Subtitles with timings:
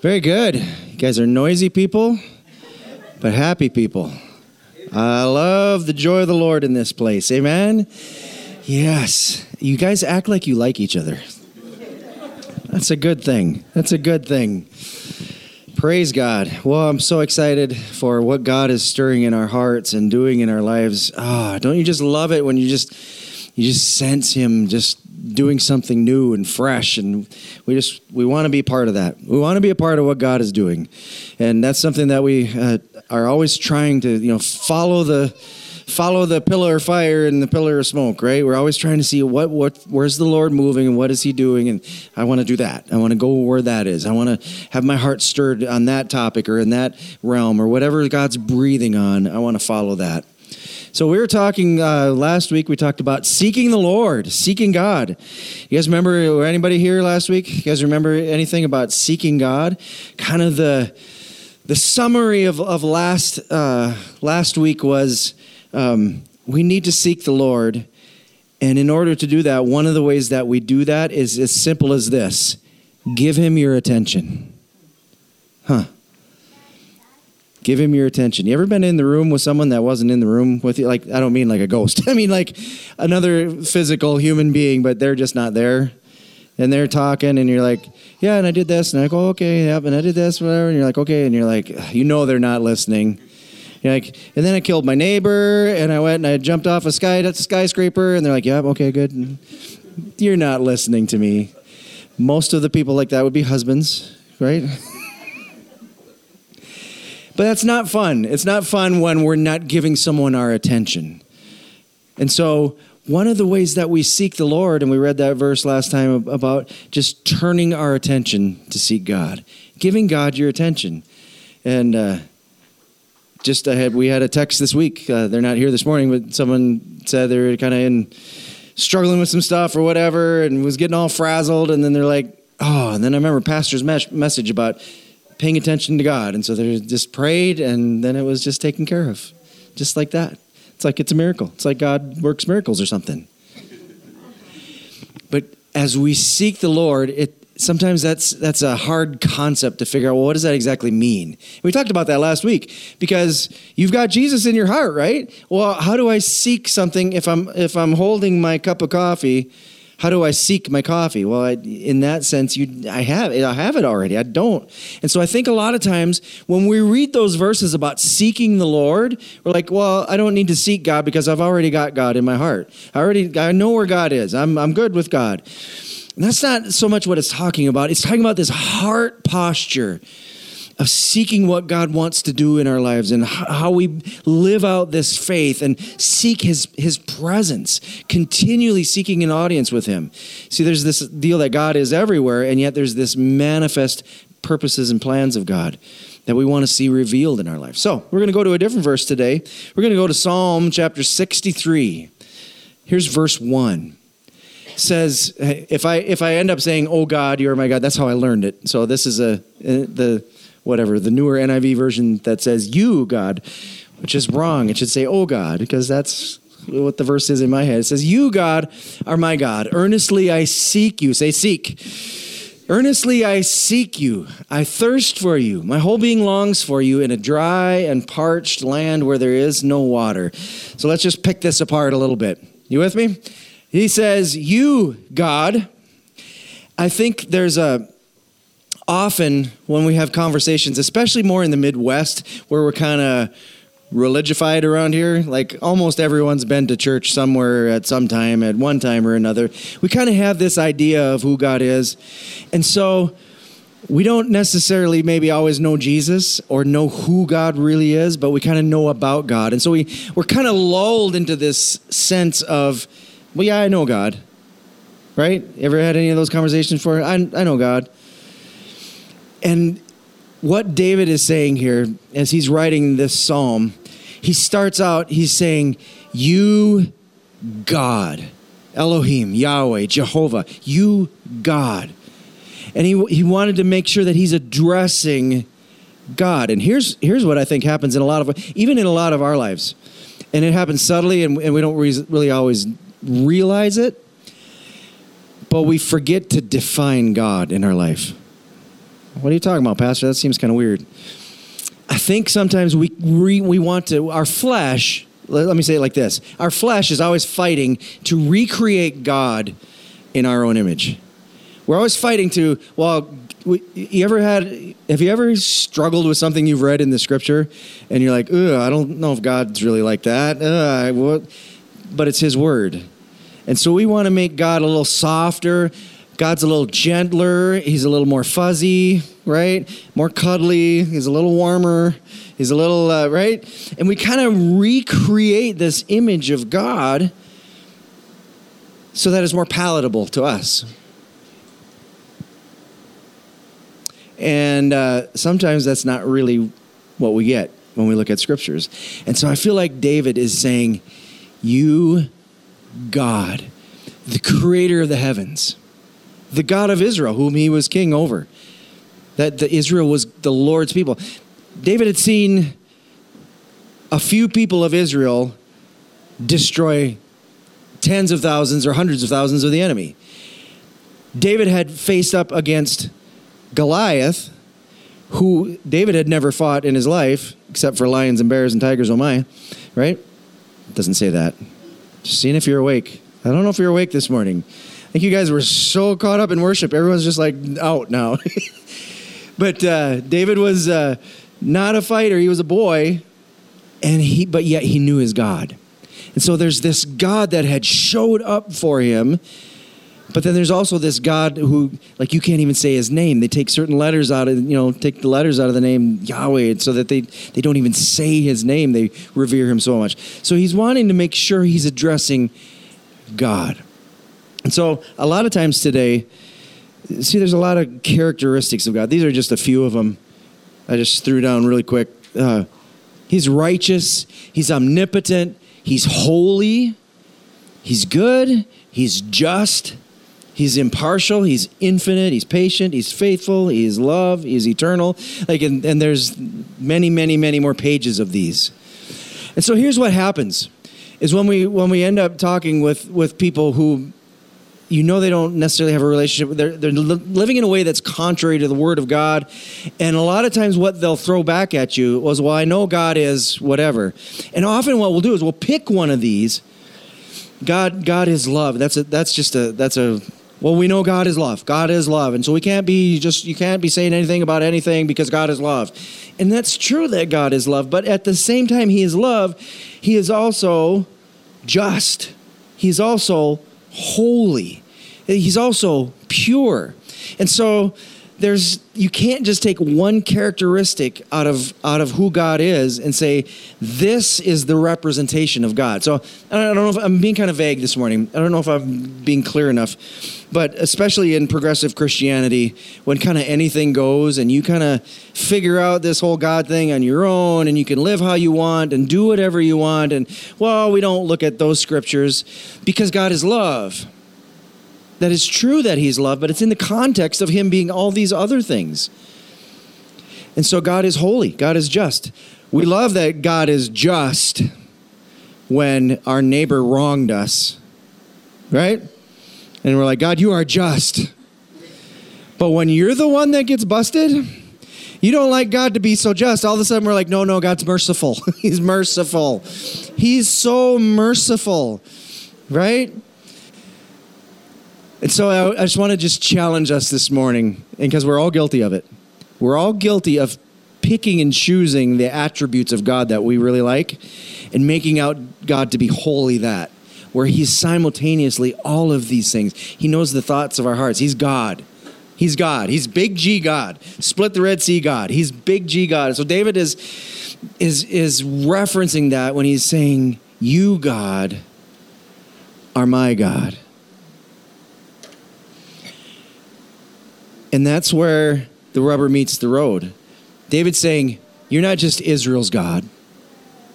[0.00, 0.54] Very good.
[0.54, 2.20] You guys are noisy people,
[3.20, 4.12] but happy people.
[4.92, 7.32] I love the joy of the Lord in this place.
[7.32, 7.88] Amen?
[8.62, 9.44] Yes.
[9.58, 11.18] You guys act like you like each other.
[12.66, 13.64] That's a good thing.
[13.74, 14.68] That's a good thing.
[15.74, 16.60] Praise God.
[16.62, 20.48] Well, I'm so excited for what God is stirring in our hearts and doing in
[20.48, 21.10] our lives.
[21.18, 22.94] Ah, oh, don't you just love it when you just
[23.58, 24.97] you just sense him just
[25.38, 27.24] doing something new and fresh and
[27.64, 29.16] we just we want to be part of that.
[29.22, 30.88] We want to be a part of what god is doing.
[31.38, 36.26] And that's something that we uh, are always trying to you know follow the follow
[36.26, 38.44] the pillar of fire and the pillar of smoke right?
[38.44, 41.32] We're always trying to see what what where's the lord moving and what is he
[41.32, 41.68] doing?
[41.68, 42.88] And i want to do that.
[42.90, 44.06] I want to go where that is.
[44.06, 47.68] I want to have my heart stirred on that topic or in that realm or
[47.68, 49.28] whatever god's breathing on.
[49.28, 50.24] I want to follow that
[50.92, 52.68] so we were talking uh, last week.
[52.68, 55.16] We talked about seeking the Lord, seeking God.
[55.68, 56.44] You guys remember?
[56.44, 57.48] Anybody here last week?
[57.48, 59.80] You guys remember anything about seeking God?
[60.16, 60.94] Kind of the
[61.66, 65.34] the summary of, of last uh, last week was
[65.72, 67.86] um, we need to seek the Lord,
[68.60, 71.38] and in order to do that, one of the ways that we do that is
[71.38, 72.56] as simple as this:
[73.14, 74.54] give Him your attention.
[75.66, 75.84] Huh?
[77.68, 78.46] Give him your attention.
[78.46, 80.86] You ever been in the room with someone that wasn't in the room with you?
[80.86, 82.00] Like, I don't mean like a ghost.
[82.08, 82.56] I mean like
[82.96, 85.92] another physical human being, but they're just not there.
[86.56, 87.84] And they're talking, and you're like,
[88.20, 88.94] yeah, and I did this.
[88.94, 90.68] And I go, oh, okay, yep, and I did this, whatever.
[90.68, 91.26] And you're like, okay.
[91.26, 93.20] And you're like, you know they're not listening.
[93.82, 96.86] You're like, and then I killed my neighbor, and I went and I jumped off
[96.86, 99.12] a sky skyscraper, and they're like, yep, okay, good.
[99.12, 99.36] And
[100.16, 101.52] you're not listening to me.
[102.16, 104.64] Most of the people like that would be husbands, right?
[107.38, 108.24] But that's not fun.
[108.24, 111.22] It's not fun when we're not giving someone our attention.
[112.16, 115.36] And so, one of the ways that we seek the Lord, and we read that
[115.36, 119.44] verse last time about just turning our attention to seek God,
[119.78, 121.04] giving God your attention.
[121.64, 122.18] And uh,
[123.44, 125.08] just we had a text this week.
[125.08, 128.12] Uh, they're not here this morning, but someone said they're kind of in
[128.74, 131.70] struggling with some stuff or whatever, and was getting all frazzled.
[131.70, 134.82] And then they're like, "Oh!" And then I remember Pastor's mes- message about
[135.38, 136.34] paying attention to God.
[136.34, 139.32] And so they just prayed, and then it was just taken care of,
[139.74, 140.38] just like that.
[140.74, 141.50] It's like it's a miracle.
[141.54, 143.26] It's like God works miracles or something.
[145.30, 145.44] But
[145.74, 150.14] as we seek the Lord, it sometimes that's that's a hard concept to figure out.
[150.14, 151.36] Well, what does that exactly mean?
[151.62, 155.30] We talked about that last week because you've got Jesus in your heart, right?
[155.48, 159.50] Well, how do I seek something if I'm if I'm holding my cup of coffee?
[159.98, 161.24] How do I seek my coffee?
[161.24, 163.42] Well, I, in that sense, you, I have it.
[163.42, 164.16] I have it already.
[164.16, 164.70] I don't.
[165.02, 168.58] And so I think a lot of times when we read those verses about seeking
[168.58, 171.94] the Lord, we're like, well, I don't need to seek God because I've already got
[171.94, 172.70] God in my heart.
[172.94, 174.34] I already, I know where God is.
[174.34, 175.42] I'm, I'm good with God.
[176.14, 177.90] And that's not so much what it's talking about.
[177.90, 180.00] It's talking about this heart posture
[180.78, 184.92] of seeking what God wants to do in our lives and how we live out
[184.92, 190.12] this faith and seek his his presence, continually seeking an audience with him.
[190.50, 194.04] See, there's this deal that God is everywhere and yet there's this manifest
[194.42, 195.78] purposes and plans of God
[196.26, 197.76] that we want to see revealed in our life.
[197.76, 199.42] So, we're going to go to a different verse today.
[199.74, 202.10] We're going to go to Psalm chapter 63.
[202.84, 203.96] Here's verse 1
[204.76, 207.96] says if I if I end up saying "Oh God, you are my God," that's
[207.96, 208.68] how I learned it.
[208.68, 210.24] So this is a uh, the
[210.68, 213.42] whatever, the newer NIV version that says you, God,
[214.00, 214.68] which is wrong.
[214.68, 217.80] It should say, oh, God, because that's what the verse is in my head.
[217.80, 218.70] It says, You, God,
[219.06, 219.68] are my God.
[219.72, 221.14] Earnestly I seek you.
[221.14, 221.82] Say, seek.
[222.68, 224.26] Earnestly I seek you.
[224.50, 225.62] I thirst for you.
[225.62, 229.64] My whole being longs for you in a dry and parched land where there is
[229.64, 230.30] no water.
[230.34, 232.44] So let's just pick this apart a little bit.
[232.66, 233.16] You with me?
[233.70, 235.68] He says, You, God.
[236.76, 237.88] I think there's a
[238.88, 243.36] often when we have conversations, especially more in the Midwest, where we're kind of
[243.92, 248.80] religified around here, like almost everyone's been to church somewhere at some time, at one
[248.80, 249.50] time or another,
[249.80, 251.96] we kind of have this idea of who God is.
[252.52, 253.14] And so
[253.88, 258.40] we don't necessarily maybe always know Jesus or know who God really is, but we
[258.40, 259.52] kind of know about God.
[259.52, 262.86] And so we, we're kind of lulled into this sense of,
[263.34, 264.18] well, yeah, I know God.
[265.16, 265.44] Right?
[265.58, 267.02] Ever had any of those conversations before?
[267.02, 267.88] I, I know God.
[269.42, 269.80] And
[270.40, 273.74] what David is saying here, as he's writing this psalm,
[274.20, 275.76] he starts out, he's saying,
[276.12, 276.92] You,
[277.64, 278.28] God,
[278.74, 281.08] Elohim, Yahweh, Jehovah, you,
[281.42, 281.90] God.
[282.74, 285.46] And he, he wanted to make sure that he's addressing
[286.16, 286.50] God.
[286.50, 289.12] And here's, here's what I think happens in a lot of, even in a lot
[289.12, 289.74] of our lives.
[290.32, 292.66] And it happens subtly, and, and we don't re- really always
[293.02, 294.04] realize it,
[295.48, 298.12] but we forget to define God in our life.
[299.20, 300.06] What are you talking about, Pastor?
[300.06, 300.86] That seems kind of weird.
[301.88, 305.80] I think sometimes we, we, we want to, our flesh, let, let me say it
[305.80, 309.56] like this our flesh is always fighting to recreate God
[310.14, 310.98] in our own image.
[311.66, 313.12] We're always fighting to, well,
[313.44, 317.48] we, you ever had, have you ever struggled with something you've read in the scripture
[317.90, 320.40] and you're like, ugh, I don't know if God's really like that.
[320.40, 321.28] Ugh?
[321.90, 322.84] But it's His word.
[323.48, 325.72] And so we want to make God a little softer.
[326.18, 327.60] God's a little gentler.
[327.60, 329.68] He's a little more fuzzy, right?
[329.94, 330.82] More cuddly.
[330.82, 331.94] He's a little warmer.
[332.36, 333.42] He's a little, uh, right?
[333.78, 337.12] And we kind of recreate this image of God
[338.92, 340.64] so that it's more palatable to us.
[344.18, 346.50] And uh, sometimes that's not really
[346.98, 348.68] what we get when we look at scriptures.
[349.06, 350.80] And so I feel like David is saying,
[351.42, 352.08] You,
[352.90, 353.44] God,
[354.04, 355.54] the creator of the heavens,
[356.32, 358.26] the God of Israel, whom he was king over,
[359.16, 360.98] that the Israel was the Lord's people.
[361.60, 362.54] David had seen
[363.90, 365.34] a few people of Israel
[366.24, 366.96] destroy
[367.80, 369.96] tens of thousands or hundreds of thousands of the enemy.
[371.18, 372.90] David had faced up against
[373.54, 374.30] Goliath,
[375.10, 378.90] who David had never fought in his life, except for lions and bears and tigers,
[378.90, 379.24] oh my,
[379.74, 379.98] right?
[380.74, 381.34] Doesn't say that.
[382.02, 383.00] Just seeing if you're awake.
[383.24, 384.44] I don't know if you're awake this morning.
[384.92, 388.16] Think you guys were so caught up in worship, everyone's just like out now.
[389.38, 390.96] but uh, David was uh,
[391.40, 393.02] not a fighter; he was a boy,
[393.82, 395.56] and he, but yet he knew his God.
[396.14, 399.20] And so there's this God that had showed up for him
[400.12, 403.20] but then there's also this God who, like, you can't even say his name.
[403.20, 405.98] They take certain letters out of, you know, take the letters out of the name
[406.02, 408.72] Yahweh so that they, they don't even say his name.
[408.72, 409.96] They revere him so much.
[410.24, 412.30] So he's wanting to make sure he's addressing
[413.16, 413.62] God.
[414.48, 416.06] And so a lot of times today,
[417.02, 418.88] see, there's a lot of characteristics of God.
[418.88, 419.98] These are just a few of them.
[420.66, 421.88] I just threw down really quick.
[422.18, 422.44] Uh,
[423.08, 426.76] he's righteous, he's omnipotent, he's holy,
[427.62, 429.76] he's good, he's just
[430.32, 434.96] He's impartial, he's infinite, he's patient, he's faithful, he is love, he is eternal.
[435.26, 436.16] Like and, and there's
[436.58, 438.52] many, many, many more pages of these.
[439.34, 440.48] And so here's what happens
[441.00, 443.92] is when we when we end up talking with with people who
[444.68, 447.80] you know they don't necessarily have a relationship they're, they're living in a way that's
[447.80, 449.30] contrary to the word of god
[449.80, 452.66] and a lot of times what they'll throw back at you was well i know
[452.66, 453.94] god is whatever
[454.34, 456.42] and often what we'll do is we'll pick one of these
[457.44, 460.00] god god is love that's a that's just a that's a
[460.40, 461.44] well, we know God is love.
[461.44, 462.14] God is love.
[462.14, 465.30] And so we can't be just, you can't be saying anything about anything because God
[465.30, 465.72] is love.
[466.18, 467.70] And that's true that God is love.
[467.70, 470.86] But at the same time, He is love, He is also
[471.44, 472.14] just.
[472.56, 473.40] He's also
[473.78, 474.62] holy.
[475.06, 476.74] He's also pure.
[477.18, 477.74] And so
[478.18, 482.94] there's you can't just take one characteristic out of out of who God is and
[482.94, 483.24] say
[483.60, 485.84] this is the representation of God.
[485.84, 488.10] So I don't know if I'm being kind of vague this morning.
[488.14, 489.76] I don't know if I'm being clear enough,
[490.32, 495.60] but especially in progressive Christianity, when kind of anything goes and you kind of figure
[495.60, 498.72] out this whole God thing on your own and you can live how you want
[498.72, 502.24] and do whatever you want and well, we don't look at those scriptures
[502.64, 503.86] because God is love
[504.98, 507.90] that is true that he's love, but it's in the context of him being all
[507.90, 508.90] these other things.
[510.36, 512.12] And so God is holy, God is just.
[512.50, 514.42] We love that God is just
[515.48, 517.58] when our neighbor wronged us,
[518.50, 518.82] right?
[519.64, 521.12] And we're like, God, you are just.
[522.38, 524.26] But when you're the one that gets busted,
[525.00, 526.44] you don't like God to be so just.
[526.44, 528.14] All of a sudden, we're like, no, no, God's merciful.
[528.38, 529.40] He's merciful.
[529.96, 531.82] He's so merciful,
[532.48, 532.92] right?
[535.00, 538.30] And so I, I just want to just challenge us this morning, because we're all
[538.30, 538.84] guilty of it.
[539.38, 540.38] We're all guilty of
[540.82, 543.98] picking and choosing the attributes of God that we really like
[544.52, 546.70] and making out God to be wholly that,
[547.12, 549.54] where He's simultaneously all of these things.
[549.54, 550.98] He knows the thoughts of our hearts.
[550.98, 551.62] He's God.
[552.16, 552.68] He's God.
[552.68, 553.80] He's big G God.
[554.00, 555.10] Split the Red Sea God.
[555.10, 556.16] He's big G God.
[556.16, 556.74] So David is
[557.60, 561.38] is is referencing that when he's saying, "You God
[562.74, 563.56] are my God."
[567.52, 569.92] And that's where the rubber meets the road.
[570.48, 572.84] David's saying, You're not just Israel's God.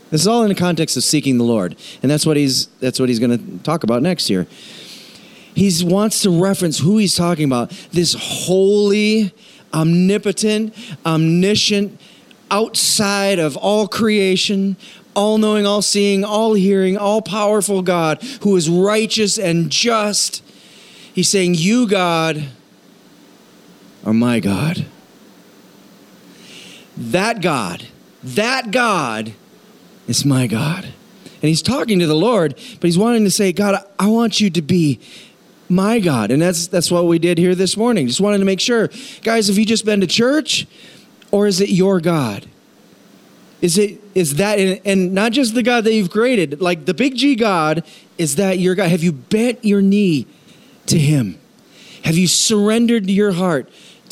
[0.10, 1.76] This is all in the context of seeking the Lord.
[2.04, 4.48] And that's what he's that's what he's going to talk about next here.
[5.56, 7.70] He wants to reference who he's talking about.
[7.92, 9.34] This holy,
[9.74, 10.76] omnipotent,
[11.06, 12.00] omniscient,
[12.52, 14.78] outside of all creation,
[15.16, 20.44] all knowing, all seeing, all hearing, all powerful God who is righteous and just.
[21.14, 22.44] He's saying, You, God,
[24.06, 24.86] are my God.
[26.96, 27.88] that God,
[28.24, 29.34] that God
[30.08, 30.86] is my God.
[30.86, 34.50] And he's talking to the Lord, but he's wanting to say, God, I want you
[34.52, 35.00] to be
[35.68, 36.32] my God.
[36.32, 38.08] And that's that's what we did here this morning.
[38.08, 38.90] Just wanted to make sure.
[39.24, 40.68] Guys, have you just been to church
[41.32, 42.46] or is it your God?
[43.62, 47.16] Is it is that and not just the God that you've created, like the big
[47.16, 47.84] G God,
[48.18, 48.90] is that your God?
[48.90, 50.28] Have you bent your knee
[50.86, 51.40] to him?
[52.04, 53.70] Have you surrendered your heart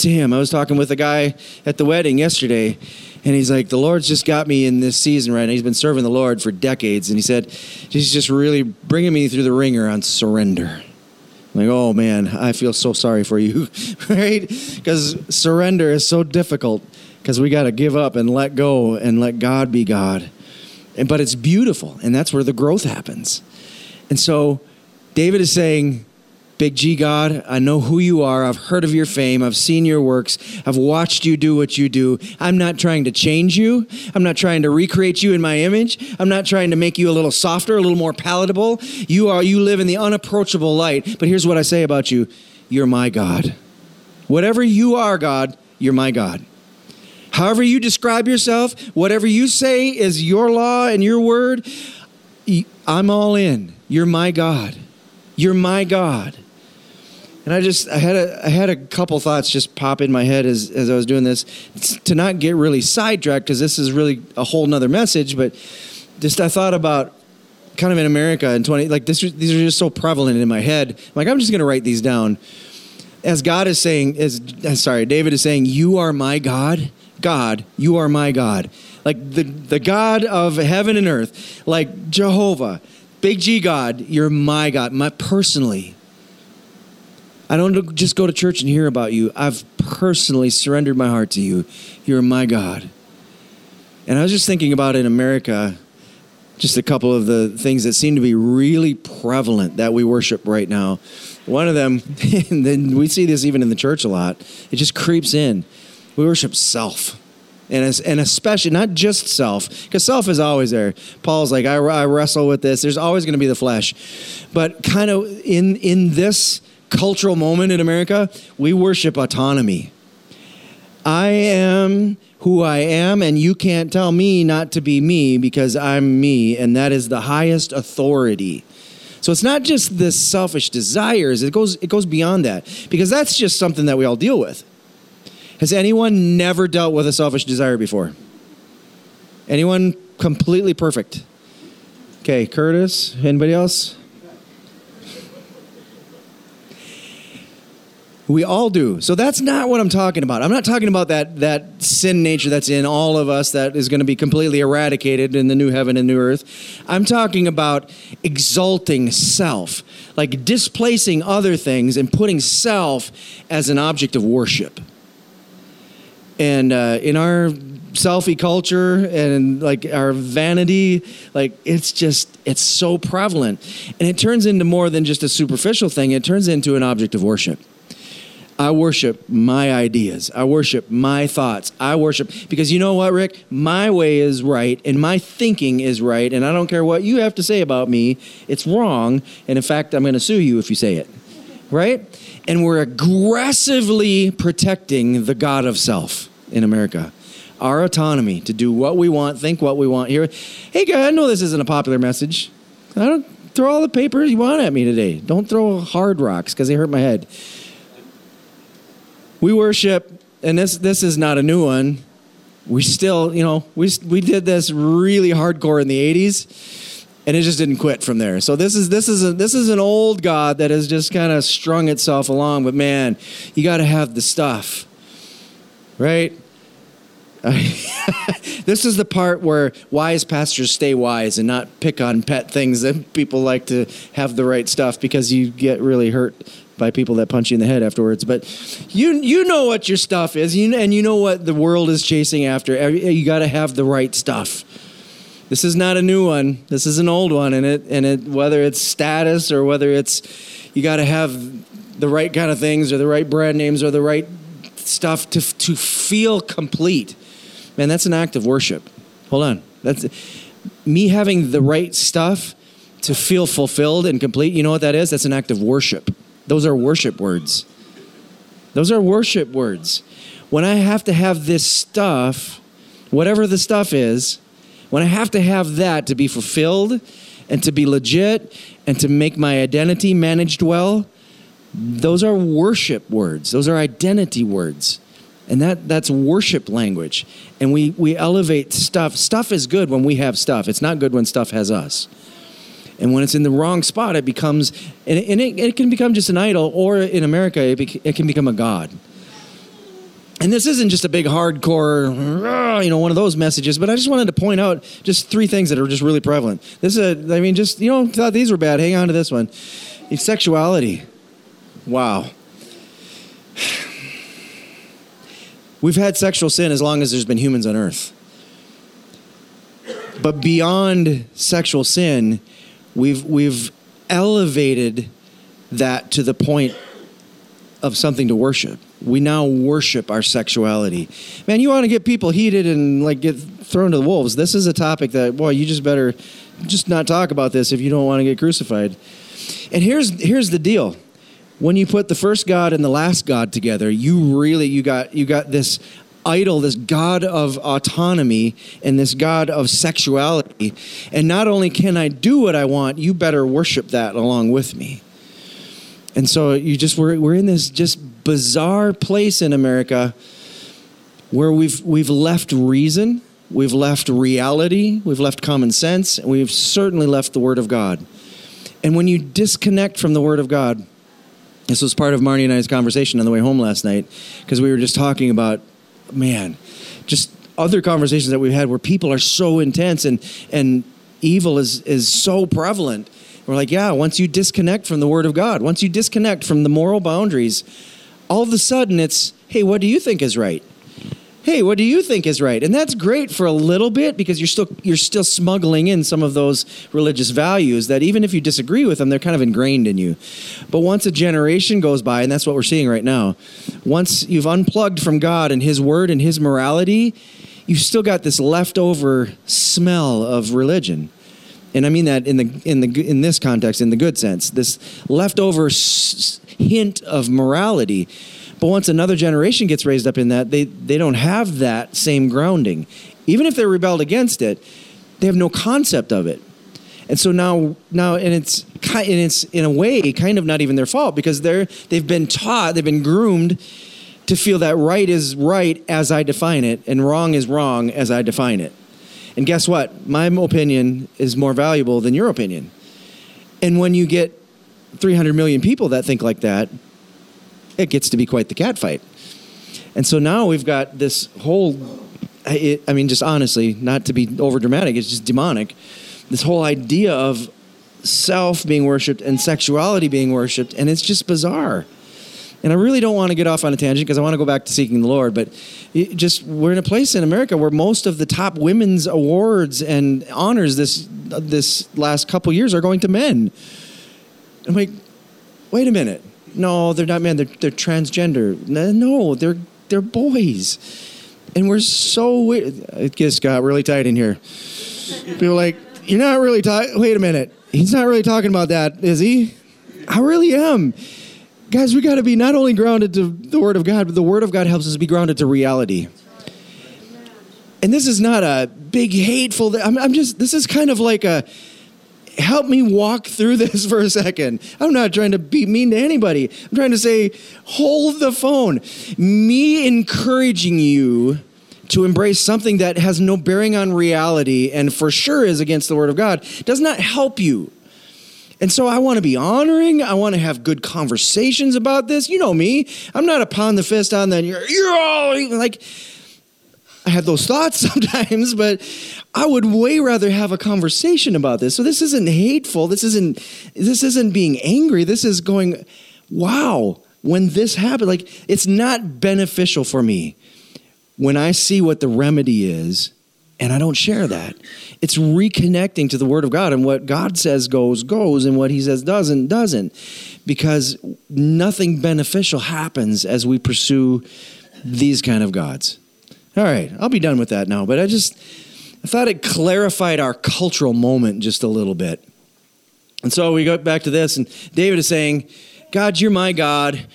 [0.10, 0.34] him?
[0.34, 2.78] I was talking with a guy at the wedding yesterday,
[3.24, 5.52] and he's like, The Lord's just got me in this season right now.
[5.52, 9.28] He's been serving the Lord for decades, and he said, He's just really bringing me
[9.28, 10.84] through the wringer on surrender.
[11.54, 13.68] I'm like, oh man, I feel so sorry for you,
[14.10, 14.48] right?
[14.48, 16.82] Because surrender is so difficult
[17.22, 20.30] because we got to give up and let go and let God be God.
[20.98, 23.42] And, but it's beautiful, and that's where the growth happens.
[24.10, 24.62] And so
[25.14, 26.06] David is saying,
[26.62, 28.46] Big G God, I know who you are.
[28.46, 29.42] I've heard of your fame.
[29.42, 30.38] I've seen your works.
[30.64, 32.20] I've watched you do what you do.
[32.40, 33.88] I'm not trying to change you.
[34.14, 36.16] I'm not trying to recreate you in my image.
[36.20, 38.78] I'm not trying to make you a little softer, a little more palatable.
[38.84, 41.18] You are you live in the unapproachable light.
[41.18, 42.28] But here's what I say about you.
[42.70, 43.56] You're my God.
[44.28, 46.46] Whatever you are, God, you're my God.
[47.32, 51.68] However, you describe yourself, whatever you say is your law and your word,
[52.86, 53.74] I'm all in.
[53.88, 54.78] You're my God.
[55.36, 56.38] You're my God.
[57.46, 60.24] And I just I had a I had a couple thoughts just pop in my
[60.24, 61.44] head as as I was doing this
[62.06, 65.54] to not get really sidetracked because this is really a whole nother message, but
[66.20, 67.14] just I thought about
[67.78, 70.60] kind of in America in 20 like this these are just so prevalent in my
[70.60, 70.92] head.
[70.92, 72.38] I'm like I'm just to write these down.
[73.24, 74.42] As God is saying is
[74.76, 78.70] sorry, David is saying you are my God God, you are my God.
[79.06, 82.82] Like the, the God of heaven and earth, like Jehovah,
[83.22, 85.96] Big G God, you're my God, my personally.
[87.52, 89.30] I don't just go to church and hear about you.
[89.36, 91.66] I've personally surrendered my heart to you.
[92.06, 92.90] You're my God.
[94.08, 95.76] And I was just thinking about in America,
[96.58, 100.48] just a couple of the things that seem to be really prevalent that we worship
[100.48, 101.00] right now.
[101.46, 102.02] One of them,
[102.50, 104.40] and then we see this even in the church a lot,
[104.72, 105.66] it just creeps in.
[106.16, 107.20] We worship self.
[107.70, 110.94] And, and especially not just self, because self is always there.
[111.22, 112.82] Paul's like, I, I wrestle with this.
[112.82, 117.72] There's always going to be the flesh, but kind of in in this cultural moment
[117.72, 119.92] in America, we worship autonomy.
[121.04, 125.76] I am who I am, and you can't tell me not to be me because
[125.76, 128.64] I'm me, and that is the highest authority.
[129.22, 133.36] So it's not just the selfish desires; it goes it goes beyond that because that's
[133.36, 134.64] just something that we all deal with.
[135.60, 138.14] Has anyone never dealt with a selfish desire before?
[139.48, 141.24] Anyone completely perfect?
[142.22, 143.16] Okay, Curtis.
[143.24, 143.96] Anybody else?
[148.32, 149.02] We all do.
[149.02, 150.42] So that's not what I'm talking about.
[150.42, 153.90] I'm not talking about that that sin nature that's in all of us that is
[153.90, 156.82] going to be completely eradicated in the new heaven and new earth.
[156.88, 157.92] I'm talking about
[158.24, 159.84] exalting self,
[160.16, 163.12] like displacing other things and putting self
[163.50, 164.80] as an object of worship.
[166.40, 167.50] And uh, in our
[167.94, 173.60] selfie culture and like our vanity, like it's just, it's so prevalent.
[174.00, 177.14] And it turns into more than just a superficial thing, it turns into an object
[177.14, 177.60] of worship.
[178.62, 180.30] I worship my ideas.
[180.36, 181.72] I worship my thoughts.
[181.80, 183.44] I worship because you know what, Rick?
[183.50, 186.32] My way is right and my thinking is right.
[186.32, 189.24] And I don't care what you have to say about me, it's wrong.
[189.48, 191.10] And in fact, I'm going to sue you if you say it.
[191.72, 192.06] Right?
[192.48, 197.12] And we're aggressively protecting the God of self in America.
[197.60, 200.30] Our autonomy to do what we want, think what we want here.
[200.70, 202.52] Hey, guy, I know this isn't a popular message.
[202.96, 203.26] I don't
[203.56, 205.20] throw all the papers you want at me today.
[205.20, 207.26] Don't throw hard rocks because they hurt my head.
[209.42, 211.98] We worship, and this this is not a new one.
[212.68, 217.42] We still, you know, we we did this really hardcore in the '80s, and it
[217.42, 218.40] just didn't quit from there.
[218.40, 221.32] So this is this is a, this is an old God that has just kind
[221.32, 222.66] of strung itself along.
[222.66, 223.18] But man,
[223.56, 224.86] you got to have the stuff,
[225.98, 226.38] right?
[227.42, 232.82] this is the part where wise pastors stay wise and not pick on pet things
[232.82, 236.36] that people like to have the right stuff because you get really hurt
[236.82, 238.26] by people that punch you in the head afterwards.
[238.26, 238.44] But
[238.94, 242.02] you you know what your stuff is, you, and you know what the world is
[242.02, 242.76] chasing after.
[242.76, 244.66] Eh, you got to have the right stuff.
[245.48, 246.66] This is not a new one.
[246.70, 250.24] This is an old one, and it and it whether it's status or whether it's
[250.74, 253.92] you got to have the right kind of things or the right brand names or
[253.92, 254.28] the right
[254.78, 257.16] stuff to to feel complete.
[257.78, 258.90] Man, that's an act of worship.
[259.30, 259.64] Hold on.
[259.84, 260.06] That's
[260.84, 262.56] me having the right stuff
[263.02, 264.54] to feel fulfilled and complete.
[264.54, 265.12] You know what that is?
[265.12, 266.10] That's an act of worship.
[266.52, 267.66] Those are worship words.
[268.74, 270.04] Those are worship words.
[270.50, 272.60] When I have to have this stuff
[273.10, 274.40] whatever the stuff is,
[274.90, 277.00] when I have to have that to be fulfilled
[277.50, 278.54] and to be legit
[278.86, 281.06] and to make my identity managed well,
[281.74, 283.52] those are worship words.
[283.52, 285.00] Those are identity words.
[285.48, 287.26] And that, that's worship language.
[287.62, 289.16] And we, we elevate stuff.
[289.16, 290.68] Stuff is good when we have stuff.
[290.68, 292.10] It's not good when stuff has us.
[293.02, 294.72] And when it's in the wrong spot, it becomes,
[295.08, 298.06] and it, and it, it can become just an idol, or in America, it, bec-
[298.06, 298.92] it can become a god.
[300.40, 303.90] And this isn't just a big hardcore, ah, you know, one of those messages, but
[303.90, 306.62] I just wanted to point out just three things that are just really prevalent.
[306.80, 308.80] This is, a, I mean, just, you know, thought these were bad.
[308.80, 309.50] Hang on to this one.
[310.10, 311.04] It's Sexuality.
[311.86, 312.30] Wow.
[315.82, 318.14] We've had sexual sin as long as there's been humans on earth.
[320.22, 322.40] But beyond sexual sin,
[322.96, 323.72] we've, we've
[324.10, 325.10] elevated
[325.72, 326.76] that to the point
[327.82, 328.80] of something to worship.
[329.02, 331.10] We now worship our sexuality.
[331.48, 334.36] Man, you want to get people heated and like get thrown to the wolves.
[334.36, 336.14] This is a topic that, boy, you just better
[336.68, 338.96] just not talk about this if you don't want to get crucified.
[339.72, 340.96] And here's here's the deal
[341.60, 345.14] when you put the first God and the last God together, you really you got
[345.14, 345.80] you got this
[346.26, 350.74] idol, this God of autonomy and this God of sexuality.
[351.12, 354.76] And not only can I do what I want, you better worship that along with
[354.76, 355.02] me.
[356.16, 360.14] And so you just we're we're in this just bizarre place in America
[361.32, 367.08] where we've we've left reason, we've left reality, we've left common sense, and we've certainly
[367.08, 368.06] left the word of God.
[368.84, 370.86] And when you disconnect from the word of God,
[371.68, 374.06] this was part of Marnie and I's conversation on the way home last night
[374.42, 375.62] because we were just talking about,
[376.14, 376.58] man,
[377.06, 380.84] just other conversations that we've had where people are so intense and and
[381.22, 383.10] evil is is so prevalent.
[383.46, 386.64] We're like, yeah, once you disconnect from the Word of God, once you disconnect from
[386.64, 387.64] the moral boundaries,
[388.30, 390.64] all of a sudden it's, hey, what do you think is right?
[391.44, 392.64] Hey, what do you think is right?
[392.64, 396.22] And that's great for a little bit because you're still you're still smuggling in some
[396.24, 399.88] of those religious values that even if you disagree with them, they're kind of ingrained
[399.88, 400.16] in you.
[400.70, 403.36] But once a generation goes by, and that's what we're seeing right now,
[403.86, 407.16] once you've unplugged from God and His Word and His morality,
[407.66, 411.10] you've still got this leftover smell of religion.
[411.74, 414.50] And I mean that in the in the in this context, in the good sense,
[414.50, 414.78] this
[415.10, 418.08] leftover s- hint of morality
[418.62, 422.30] but once another generation gets raised up in that, they, they don't have that same
[422.30, 422.86] grounding.
[423.26, 424.64] Even if they're rebelled against it,
[425.20, 426.40] they have no concept of it.
[427.10, 430.76] And so now, now, and it's and it's in a way kind of not even
[430.76, 433.60] their fault because they're they've been taught, they've been groomed
[434.28, 438.12] to feel that right is right as I define it, and wrong is wrong as
[438.12, 438.74] I define it.
[439.36, 440.08] And guess what?
[440.08, 442.70] My opinion is more valuable than your opinion.
[443.62, 444.40] And when you get
[444.98, 446.70] 300 million people that think like that,
[447.78, 449.02] it gets to be quite the catfight.
[449.96, 451.78] And so now we've got this whole,
[452.46, 455.76] I mean, just honestly, not to be over dramatic, it's just demonic.
[456.30, 457.50] This whole idea of
[458.04, 461.86] self being worshiped and sexuality being worshiped, and it's just bizarre.
[462.64, 464.38] And I really don't want to get off on a tangent because I want to
[464.38, 465.34] go back to seeking the Lord.
[465.34, 465.50] But
[465.94, 470.24] just we're in a place in America where most of the top women's awards and
[470.32, 473.52] honors this this last couple years are going to men.
[474.68, 474.92] I'm like,
[475.72, 476.24] wait a minute
[476.56, 477.38] no, they're not men.
[477.38, 478.68] They're they're transgender.
[478.68, 479.58] No, they're
[479.90, 480.78] they're boys,
[481.56, 482.52] and we're so.
[482.52, 484.40] It gets got really tight in here.
[485.26, 487.00] People like, you're not really talking.
[487.00, 489.56] Wait a minute, he's not really talking about that, is he?
[490.08, 490.94] I really am.
[491.70, 494.24] Guys, we got to be not only grounded to the Word of God, but the
[494.24, 496.08] Word of God helps us be grounded to reality.
[497.82, 499.76] And this is not a big hateful.
[499.82, 500.38] I'm, I'm just.
[500.38, 501.46] This is kind of like a
[502.38, 504.62] help me walk through this for a second.
[504.80, 506.50] I'm not trying to be mean to anybody.
[506.70, 507.32] I'm trying to say,
[507.66, 508.82] hold the phone.
[509.18, 511.40] Me encouraging you
[511.90, 515.96] to embrace something that has no bearing on reality and for sure is against the
[515.96, 517.70] Word of God does not help you.
[518.62, 520.04] And so I want to be honoring.
[520.04, 522.30] I want to have good conversations about this.
[522.30, 522.88] You know me.
[523.16, 524.44] I'm not a pound the fist on that.
[524.44, 525.82] You're, you're all like,
[527.06, 528.82] I have those thoughts sometimes, but
[529.34, 531.76] I would way rather have a conversation about this.
[531.76, 532.88] So this isn't hateful.
[532.88, 533.38] This isn't
[533.76, 535.04] this isn't being angry.
[535.04, 535.86] This is going,
[536.30, 540.36] wow, when this happened, like it's not beneficial for me
[541.18, 543.14] when I see what the remedy is
[543.60, 544.56] and I don't share that.
[545.02, 548.72] It's reconnecting to the word of God and what God says goes goes and what
[548.72, 549.94] he says doesn't doesn't
[550.46, 550.98] because
[551.30, 554.24] nothing beneficial happens as we pursue
[554.84, 556.00] these kind of gods.
[556.58, 558.38] All right, I'll be done with that now, but I just
[559.04, 562.24] I thought it clarified our cultural moment just a little bit.
[563.24, 565.50] And so we go back to this, and David is saying,
[565.92, 567.08] God, you're my God.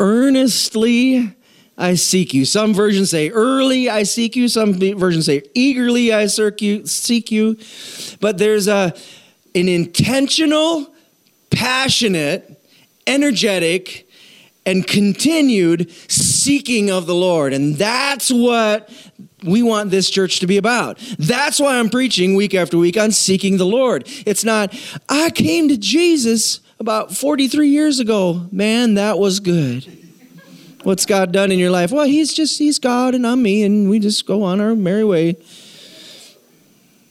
[0.00, 1.34] Earnestly
[1.76, 2.44] I seek you.
[2.44, 4.48] Some versions say early I seek you.
[4.48, 7.58] Some versions say eagerly I seek you.
[8.20, 8.94] But there's a,
[9.54, 10.92] an intentional,
[11.50, 12.60] passionate,
[13.06, 14.08] energetic,
[14.64, 17.52] and continued seeking of the Lord.
[17.52, 18.88] And that's what
[19.44, 20.98] we want this church to be about.
[21.18, 24.04] That's why I'm preaching week after week on seeking the Lord.
[24.26, 24.74] It's not,
[25.08, 28.46] I came to Jesus about 43 years ago.
[28.50, 29.98] Man, that was good.
[30.82, 31.92] What's God done in your life?
[31.92, 35.04] Well, He's just, He's God and I'm me, and we just go on our merry
[35.04, 35.36] way.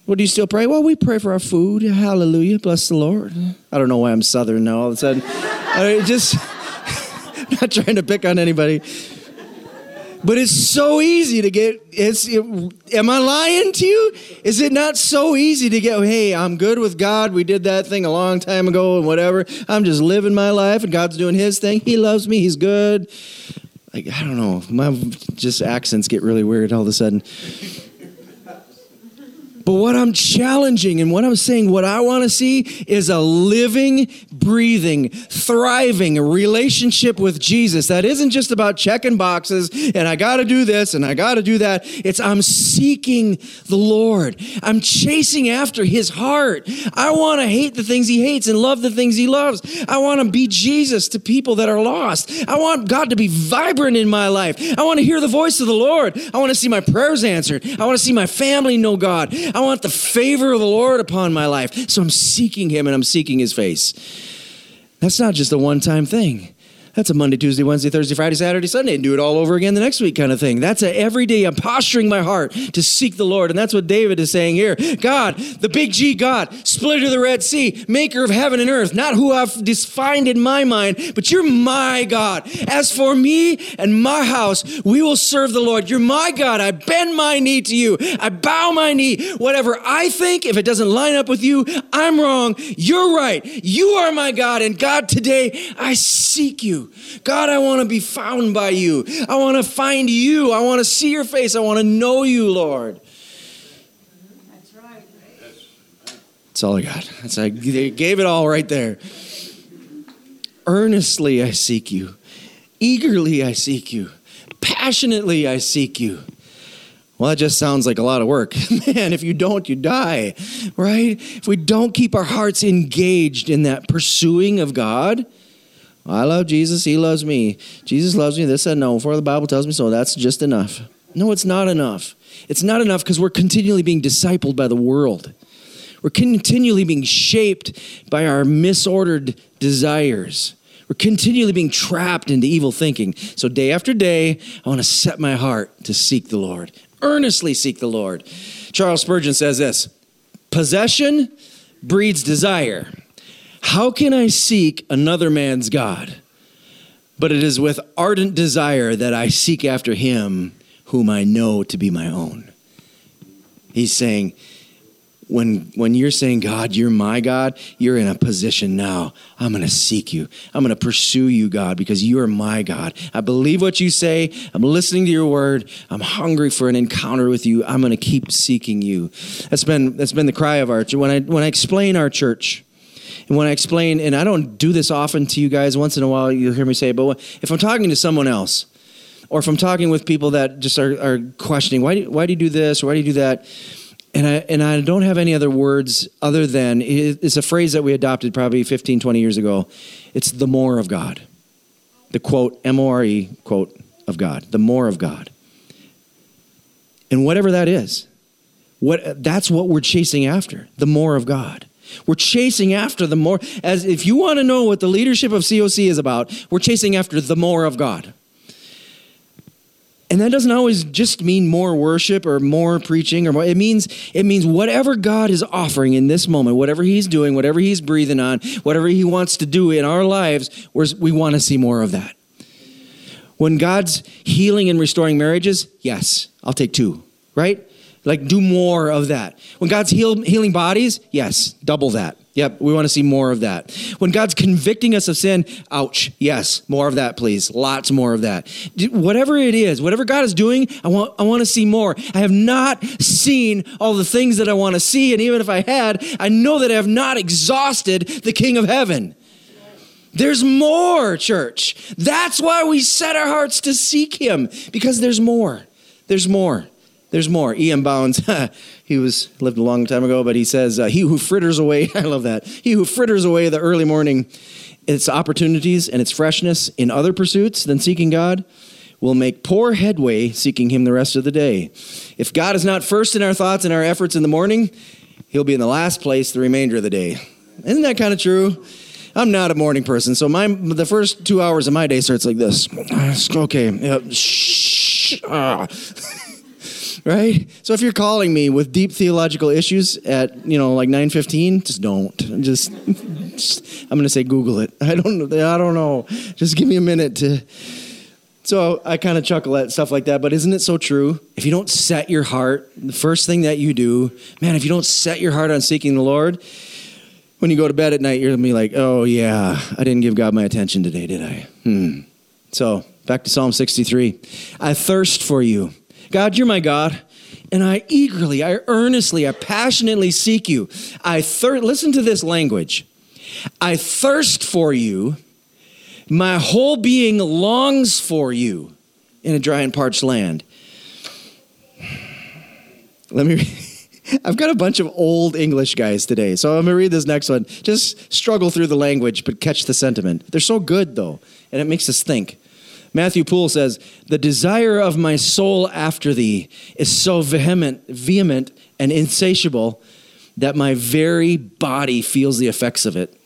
[0.05, 0.67] What do you still pray?
[0.67, 1.83] Well, we pray for our food.
[1.83, 2.59] Hallelujah.
[2.59, 3.33] Bless the Lord.
[3.71, 5.21] I don't know why I'm Southern now all of a sudden.
[5.25, 6.35] I just,
[7.61, 8.81] not trying to pick on anybody.
[10.23, 11.81] But it's so easy to get.
[11.91, 12.27] It's.
[12.27, 12.43] It,
[12.93, 14.11] am I lying to you?
[14.43, 15.99] Is it not so easy to get?
[16.03, 17.33] Hey, I'm good with God.
[17.33, 19.45] We did that thing a long time ago, and whatever.
[19.67, 21.79] I'm just living my life, and God's doing His thing.
[21.79, 22.39] He loves me.
[22.39, 23.09] He's good.
[23.93, 24.63] Like I don't know.
[24.69, 24.91] My
[25.33, 27.23] just accents get really weird all of a sudden.
[29.65, 33.19] But what I'm challenging and what I'm saying, what I want to see is a
[33.19, 40.37] living, breathing, thriving relationship with Jesus that isn't just about checking boxes and I got
[40.37, 41.81] to do this and I got to do that.
[41.85, 44.35] It's I'm seeking the Lord.
[44.63, 46.67] I'm chasing after his heart.
[46.93, 49.61] I want to hate the things he hates and love the things he loves.
[49.87, 52.31] I want to be Jesus to people that are lost.
[52.47, 54.57] I want God to be vibrant in my life.
[54.77, 56.19] I want to hear the voice of the Lord.
[56.33, 57.65] I want to see my prayers answered.
[57.79, 59.33] I want to see my family know God.
[59.53, 61.89] I want the favor of the Lord upon my life.
[61.89, 63.93] So I'm seeking Him and I'm seeking His face.
[64.99, 66.53] That's not just a one time thing.
[66.93, 69.75] That's a Monday, Tuesday, Wednesday, Thursday, Friday, Saturday, Sunday, and do it all over again
[69.75, 70.59] the next week kind of thing.
[70.59, 71.45] That's a everyday.
[71.45, 74.75] I'm posturing my heart to seek the Lord, and that's what David is saying here.
[74.99, 78.93] God, the big G God, splitter of the Red Sea, maker of heaven and earth,
[78.93, 82.49] not who I've defined in my mind, but you're my God.
[82.67, 85.89] As for me and my house, we will serve the Lord.
[85.89, 86.59] You're my God.
[86.59, 87.97] I bend my knee to you.
[88.19, 89.31] I bow my knee.
[89.35, 92.55] Whatever I think, if it doesn't line up with you, I'm wrong.
[92.57, 93.45] You're right.
[93.45, 96.80] You are my God, and God, today I seek you.
[97.23, 99.05] God, I want to be found by you.
[99.27, 100.51] I want to find you.
[100.51, 101.55] I want to see your face.
[101.55, 102.99] I want to know you, Lord.
[104.51, 105.03] That's right.
[106.47, 107.11] That's all I got.
[107.21, 108.99] That's I gave it all right there.
[110.67, 112.15] Earnestly I seek you.
[112.79, 114.11] Eagerly I seek you.
[114.61, 116.23] Passionately I seek you.
[117.21, 118.55] Well, that just sounds like a lot of work.
[118.95, 120.33] Man, if you don't, you die,
[120.75, 121.17] right?
[121.19, 125.27] If we don't keep our hearts engaged in that pursuing of God,
[126.05, 127.57] I love Jesus, he loves me.
[127.85, 129.89] Jesus loves me, this and no, for the Bible tells me so.
[129.89, 130.81] That's just enough.
[131.13, 132.15] No, it's not enough.
[132.47, 135.33] It's not enough because we're continually being discipled by the world.
[136.01, 140.55] We're continually being shaped by our misordered desires.
[140.89, 143.15] We're continually being trapped into evil thinking.
[143.15, 147.53] So, day after day, I want to set my heart to seek the Lord, earnestly
[147.53, 148.25] seek the Lord.
[148.71, 149.87] Charles Spurgeon says this
[150.49, 151.31] possession
[151.83, 152.87] breeds desire.
[153.61, 156.21] How can I seek another man's God?
[157.17, 160.53] But it is with ardent desire that I seek after him
[160.85, 162.51] whom I know to be my own.
[163.73, 164.33] He's saying,
[165.27, 169.13] when, when you're saying, God, you're my God, you're in a position now.
[169.39, 170.27] I'm going to seek you.
[170.53, 172.95] I'm going to pursue you, God, because you are my God.
[173.13, 174.33] I believe what you say.
[174.53, 175.69] I'm listening to your word.
[175.89, 177.63] I'm hungry for an encounter with you.
[177.63, 179.07] I'm going to keep seeking you.
[179.49, 180.95] That's been, that's been the cry of our church.
[180.95, 182.65] When I, when I explain our church,
[183.27, 186.03] and when I explain, and I don't do this often to you guys, once in
[186.03, 188.65] a while you'll hear me say it, but if I'm talking to someone else,
[189.29, 192.33] or if I'm talking with people that just are, are questioning, why do, why do
[192.33, 193.45] you do this or why do you do that?
[194.13, 197.81] And I, and I don't have any other words other than it's a phrase that
[197.81, 199.69] we adopted probably 15, 20 years ago.
[200.13, 201.21] It's the more of God.
[202.09, 205.29] The quote, M O R E quote of God, the more of God.
[207.09, 208.07] And whatever that is,
[208.79, 211.67] what, that's what we're chasing after, the more of God.
[212.05, 215.43] We're chasing after the more, as if you want to know what the leadership of
[215.43, 218.13] COC is about, we're chasing after the more of God.
[220.11, 223.45] And that doesn't always just mean more worship or more preaching or more.
[223.45, 227.61] It means it means whatever God is offering in this moment, whatever He's doing, whatever
[227.61, 231.55] He's breathing on, whatever He wants to do in our lives, we want to see
[231.55, 232.17] more of that.
[233.37, 237.65] When God's healing and restoring marriages, yes, I'll take two, right?
[238.03, 239.37] Like, do more of that.
[239.59, 242.17] When God's heal, healing bodies, yes, double that.
[242.33, 243.71] Yep, we want to see more of that.
[243.99, 247.51] When God's convicting us of sin, ouch, yes, more of that, please.
[247.51, 248.49] Lots more of that.
[248.89, 251.93] Whatever it is, whatever God is doing, I want, I want to see more.
[252.13, 255.49] I have not seen all the things that I want to see, and even if
[255.49, 259.13] I had, I know that I have not exhausted the King of Heaven.
[260.13, 261.93] There's more, church.
[261.97, 265.63] That's why we set our hearts to seek him because there's more.
[266.07, 266.67] There's more.
[267.11, 267.53] There's more.
[267.53, 267.83] E.M.
[267.83, 268.21] Bounds,
[268.83, 271.89] he was lived a long time ago, but he says, uh, "He who fritters away,
[271.95, 272.47] I love that.
[272.47, 274.25] He who fritters away the early morning,
[274.87, 278.45] its opportunities and its freshness in other pursuits than seeking God,
[279.01, 281.71] will make poor headway seeking Him the rest of the day.
[282.17, 284.71] If God is not first in our thoughts and our efforts in the morning,
[285.27, 287.17] He'll be in the last place the remainder of the day.
[287.65, 288.65] Isn't that kind of true?
[289.15, 292.25] I'm not a morning person, so my the first two hours of my day starts
[292.25, 292.69] like this.
[293.35, 294.03] Okay, yep.
[294.11, 295.67] shh, ah.
[297.05, 297.49] right?
[297.63, 301.81] So if you're calling me with deep theological issues at you know like 9:15, just
[301.81, 302.17] don't.
[302.41, 302.71] Just,
[303.35, 304.73] just I'm to say Google it.
[304.81, 306.05] I don't I don't know.
[306.35, 307.41] Just give me a minute to.
[308.43, 311.19] So I kind of chuckle at stuff like that, but isn't it so true?
[311.35, 314.11] If you don't set your heart, the first thing that you do,
[314.41, 316.43] man, if you don't set your heart on seeking the Lord,
[317.37, 320.01] when you go to bed at night, you're gonna be like, oh yeah, I didn't
[320.01, 321.47] give God my attention today, did I?
[321.63, 321.99] Hmm.
[322.51, 324.19] So back to Psalm 63.
[324.59, 325.73] I thirst for you.
[326.11, 327.01] God, you're my God.
[327.51, 330.69] And I eagerly, I earnestly, I passionately seek you.
[331.03, 332.85] I listen to this language.
[333.59, 335.17] I thirst for you
[336.09, 338.73] my whole being longs for you
[339.23, 340.43] in a dry and parched land.
[343.09, 343.47] Let me.
[344.25, 347.05] I've got a bunch of old English guys today, so I'm going to read this
[347.05, 347.45] next one.
[347.45, 350.29] Just struggle through the language, but catch the sentiment.
[350.31, 351.21] They're so good, though,
[351.51, 352.40] and it makes us think.
[352.93, 358.91] Matthew Poole says, The desire of my soul after thee is so vehement, vehement and
[358.91, 359.81] insatiable
[360.37, 363.17] that my very body feels the effects of it,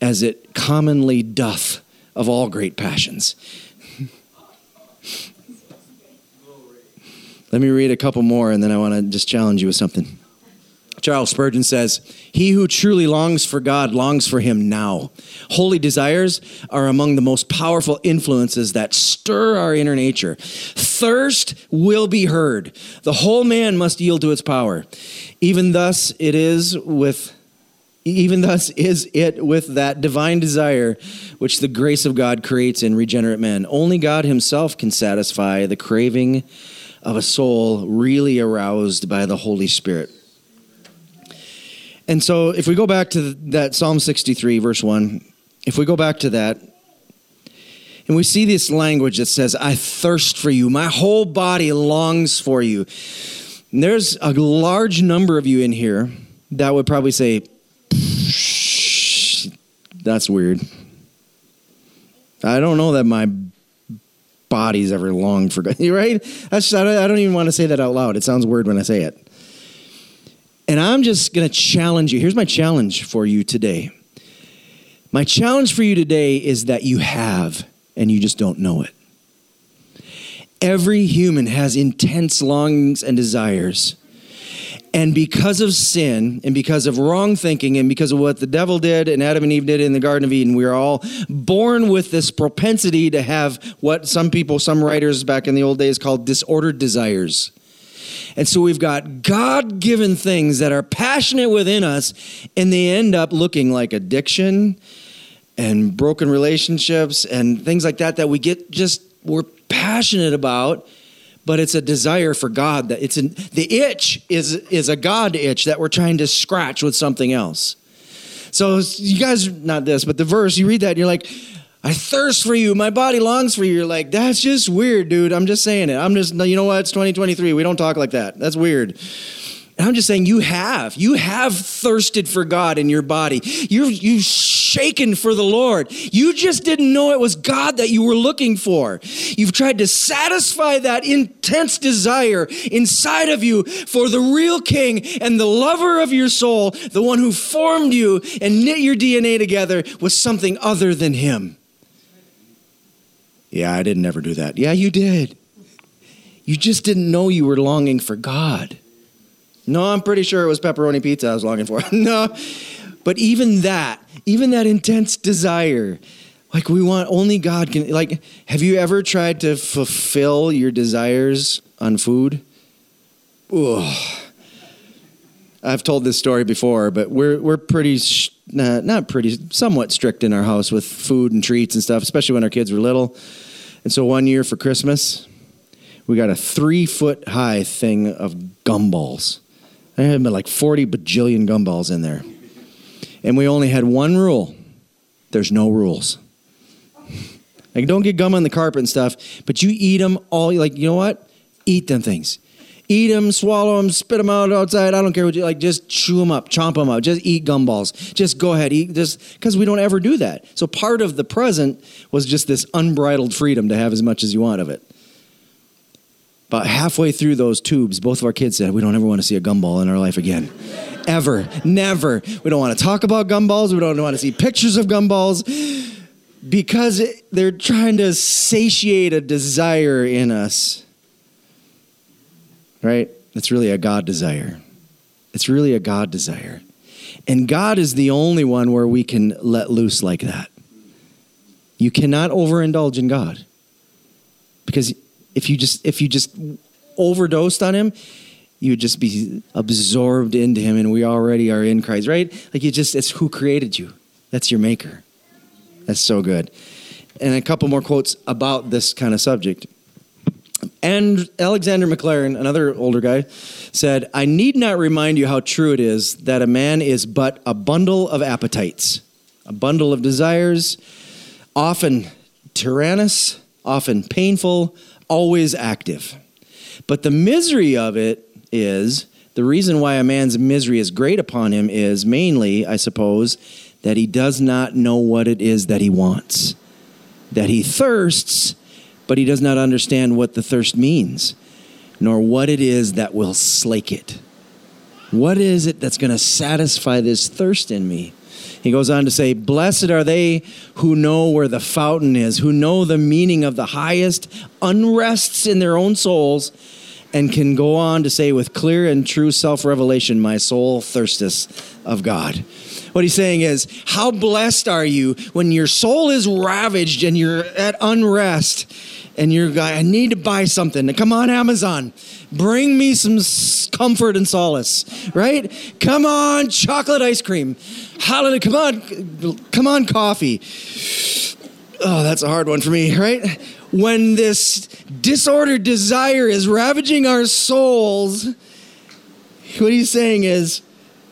[0.00, 1.82] as it commonly doth
[2.16, 3.36] of all great passions.
[7.52, 9.76] Let me read a couple more and then I want to just challenge you with
[9.76, 10.19] something.
[11.00, 12.00] Charles Spurgeon says,
[12.32, 15.10] He who truly longs for God longs for Him now.
[15.50, 20.36] Holy desires are among the most powerful influences that stir our inner nature.
[20.38, 22.76] Thirst will be heard.
[23.02, 24.84] The whole man must yield to its power.
[25.40, 27.36] Even thus, it is with
[28.04, 30.96] even thus is it with that divine desire
[31.38, 33.66] which the grace of God creates in regenerate men.
[33.68, 36.44] Only God Himself can satisfy the craving
[37.02, 40.10] of a soul really aroused by the Holy Spirit.
[42.10, 45.24] And so, if we go back to that Psalm 63, verse 1,
[45.64, 46.58] if we go back to that,
[48.08, 52.40] and we see this language that says, I thirst for you, my whole body longs
[52.40, 52.84] for you.
[53.70, 56.10] And there's a large number of you in here
[56.50, 57.42] that would probably say,
[60.02, 60.60] that's weird.
[62.42, 63.28] I don't know that my
[64.48, 65.78] body's ever longed for God.
[65.78, 66.20] Right?
[66.50, 68.16] That's, I don't even want to say that out loud.
[68.16, 69.29] It sounds weird when I say it.
[70.70, 72.20] And I'm just going to challenge you.
[72.20, 73.90] Here's my challenge for you today.
[75.10, 78.94] My challenge for you today is that you have, and you just don't know it.
[80.62, 83.96] Every human has intense longings and desires.
[84.94, 88.78] And because of sin and because of wrong thinking and because of what the devil
[88.78, 91.88] did and Adam and Eve did in the Garden of Eden, we are all born
[91.88, 95.98] with this propensity to have what some people, some writers back in the old days
[95.98, 97.50] called disordered desires.
[98.36, 102.14] And so we've got God given things that are passionate within us,
[102.56, 104.78] and they end up looking like addiction
[105.58, 110.86] and broken relationships and things like that that we get just, we're passionate about
[111.46, 115.34] but it's a desire for God that it's an, the itch is is a God
[115.34, 117.76] itch that we're trying to scratch with something else.
[118.52, 121.26] So you guys not this, but the verse you read that and you're like,
[121.82, 123.72] I thirst for you, my body longs for you.
[123.72, 125.32] You're like, that's just weird, dude.
[125.32, 125.96] I'm just saying it.
[125.96, 126.80] I'm just you know what?
[126.80, 127.54] It's 2023.
[127.54, 128.38] We don't talk like that.
[128.38, 128.98] That's weird.
[129.78, 130.94] And I'm just saying you have.
[130.96, 133.40] You have thirsted for God in your body.
[133.42, 135.86] You're you've shaken for the Lord.
[135.90, 139.00] You just didn't know it was God that you were looking for.
[139.02, 145.40] You've tried to satisfy that intense desire inside of you for the real king and
[145.40, 149.82] the lover of your soul, the one who formed you and knit your DNA together
[149.98, 151.56] with something other than him.
[153.50, 154.56] Yeah, I didn't ever do that.
[154.56, 155.36] Yeah, you did.
[156.44, 158.78] You just didn't know you were longing for God.
[159.66, 161.80] No, I'm pretty sure it was pepperoni pizza I was longing for.
[161.92, 162.34] no.
[163.04, 165.98] But even that, even that intense desire,
[166.52, 171.62] like we want only God can like have you ever tried to fulfill your desires
[171.78, 172.42] on food?
[173.52, 173.96] Ugh.
[175.62, 180.24] I've told this story before, but we're we're pretty sh- not, not pretty somewhat strict
[180.24, 183.16] in our house with food and treats and stuff, especially when our kids were little.
[183.84, 185.28] And so one year for Christmas,
[186.06, 189.40] we got a three foot high thing of gumballs.
[189.96, 192.22] There had been like 40 bajillion gumballs in there.
[193.22, 194.54] And we only had one rule
[195.30, 196.18] there's no rules.
[197.74, 199.14] Like, don't get gum on the carpet and stuff,
[199.46, 200.52] but you eat them all.
[200.52, 201.28] Like, you know what?
[201.66, 202.38] Eat them things.
[202.90, 204.94] Eat them, swallow them, spit them out outside.
[204.94, 205.60] I don't care what you like.
[205.60, 207.04] Just chew them up, chomp them up.
[207.04, 208.12] Just eat gumballs.
[208.14, 208.94] Just go ahead, eat.
[208.94, 210.44] Just because we don't ever do that.
[210.58, 214.34] So part of the present was just this unbridled freedom to have as much as
[214.34, 214.82] you want of it.
[216.48, 219.26] About halfway through those tubes, both of our kids said, "We don't ever want to
[219.26, 220.50] see a gumball in our life again."
[221.06, 222.22] Ever, never.
[222.42, 223.72] We don't want to talk about gumballs.
[223.72, 225.44] We don't want to see pictures of gumballs
[226.48, 227.00] because
[227.30, 230.82] they're trying to satiate a desire in us.
[232.82, 233.10] Right?
[233.34, 234.60] It's really a God desire.
[235.32, 236.62] It's really a God desire.
[237.26, 240.48] And God is the only one where we can let loose like that.
[241.78, 243.44] You cannot overindulge in God.
[244.66, 244.94] Because
[245.34, 246.36] if you just if you just
[246.96, 247.92] overdosed on him,
[248.58, 252.30] you would just be absorbed into him and we already are in Christ, right?
[252.52, 253.94] Like you just it's who created you.
[254.30, 255.02] That's your maker.
[255.86, 256.50] That's so good.
[257.20, 259.66] And a couple more quotes about this kind of subject.
[260.82, 263.22] And Alexander Maclaren, another older guy,
[263.72, 267.42] said, I need not remind you how true it is that a man is but
[267.44, 269.02] a bundle of appetites,
[269.44, 270.78] a bundle of desires,
[271.54, 272.08] often
[272.54, 274.74] tyrannous, often painful,
[275.08, 276.16] always active.
[276.86, 281.52] But the misery of it is the reason why a man's misery is great upon
[281.52, 283.36] him is mainly, I suppose,
[283.82, 286.54] that he does not know what it is that he wants,
[287.32, 288.54] that he thirsts,
[289.10, 291.34] but he does not understand what the thirst means,
[291.98, 294.20] nor what it is that will slake it.
[295.10, 298.12] What is it that's going to satisfy this thirst in me?
[298.62, 300.44] He goes on to say, Blessed are they
[300.74, 304.30] who know where the fountain is, who know the meaning of the highest
[304.62, 306.52] unrests in their own souls,
[307.12, 311.84] and can go on to say with clear and true self revelation, My soul thirsteth
[311.84, 312.44] of God.
[312.92, 317.44] What he's saying is, how blessed are you when your soul is ravaged and you're
[317.44, 318.72] at unrest
[319.20, 320.92] and you're guy, I need to buy something.
[320.94, 321.92] Come on, Amazon.
[322.32, 323.18] Bring me some
[323.70, 325.52] comfort and solace, right?
[325.78, 327.56] Come on, chocolate ice cream.
[328.00, 328.40] Hallelujah.
[328.40, 330.40] Come on, come on, coffee.
[331.84, 333.40] Oh, that's a hard one for me, right?
[333.72, 334.66] When this
[335.02, 338.24] disordered desire is ravaging our souls,
[339.58, 340.62] what he's saying is,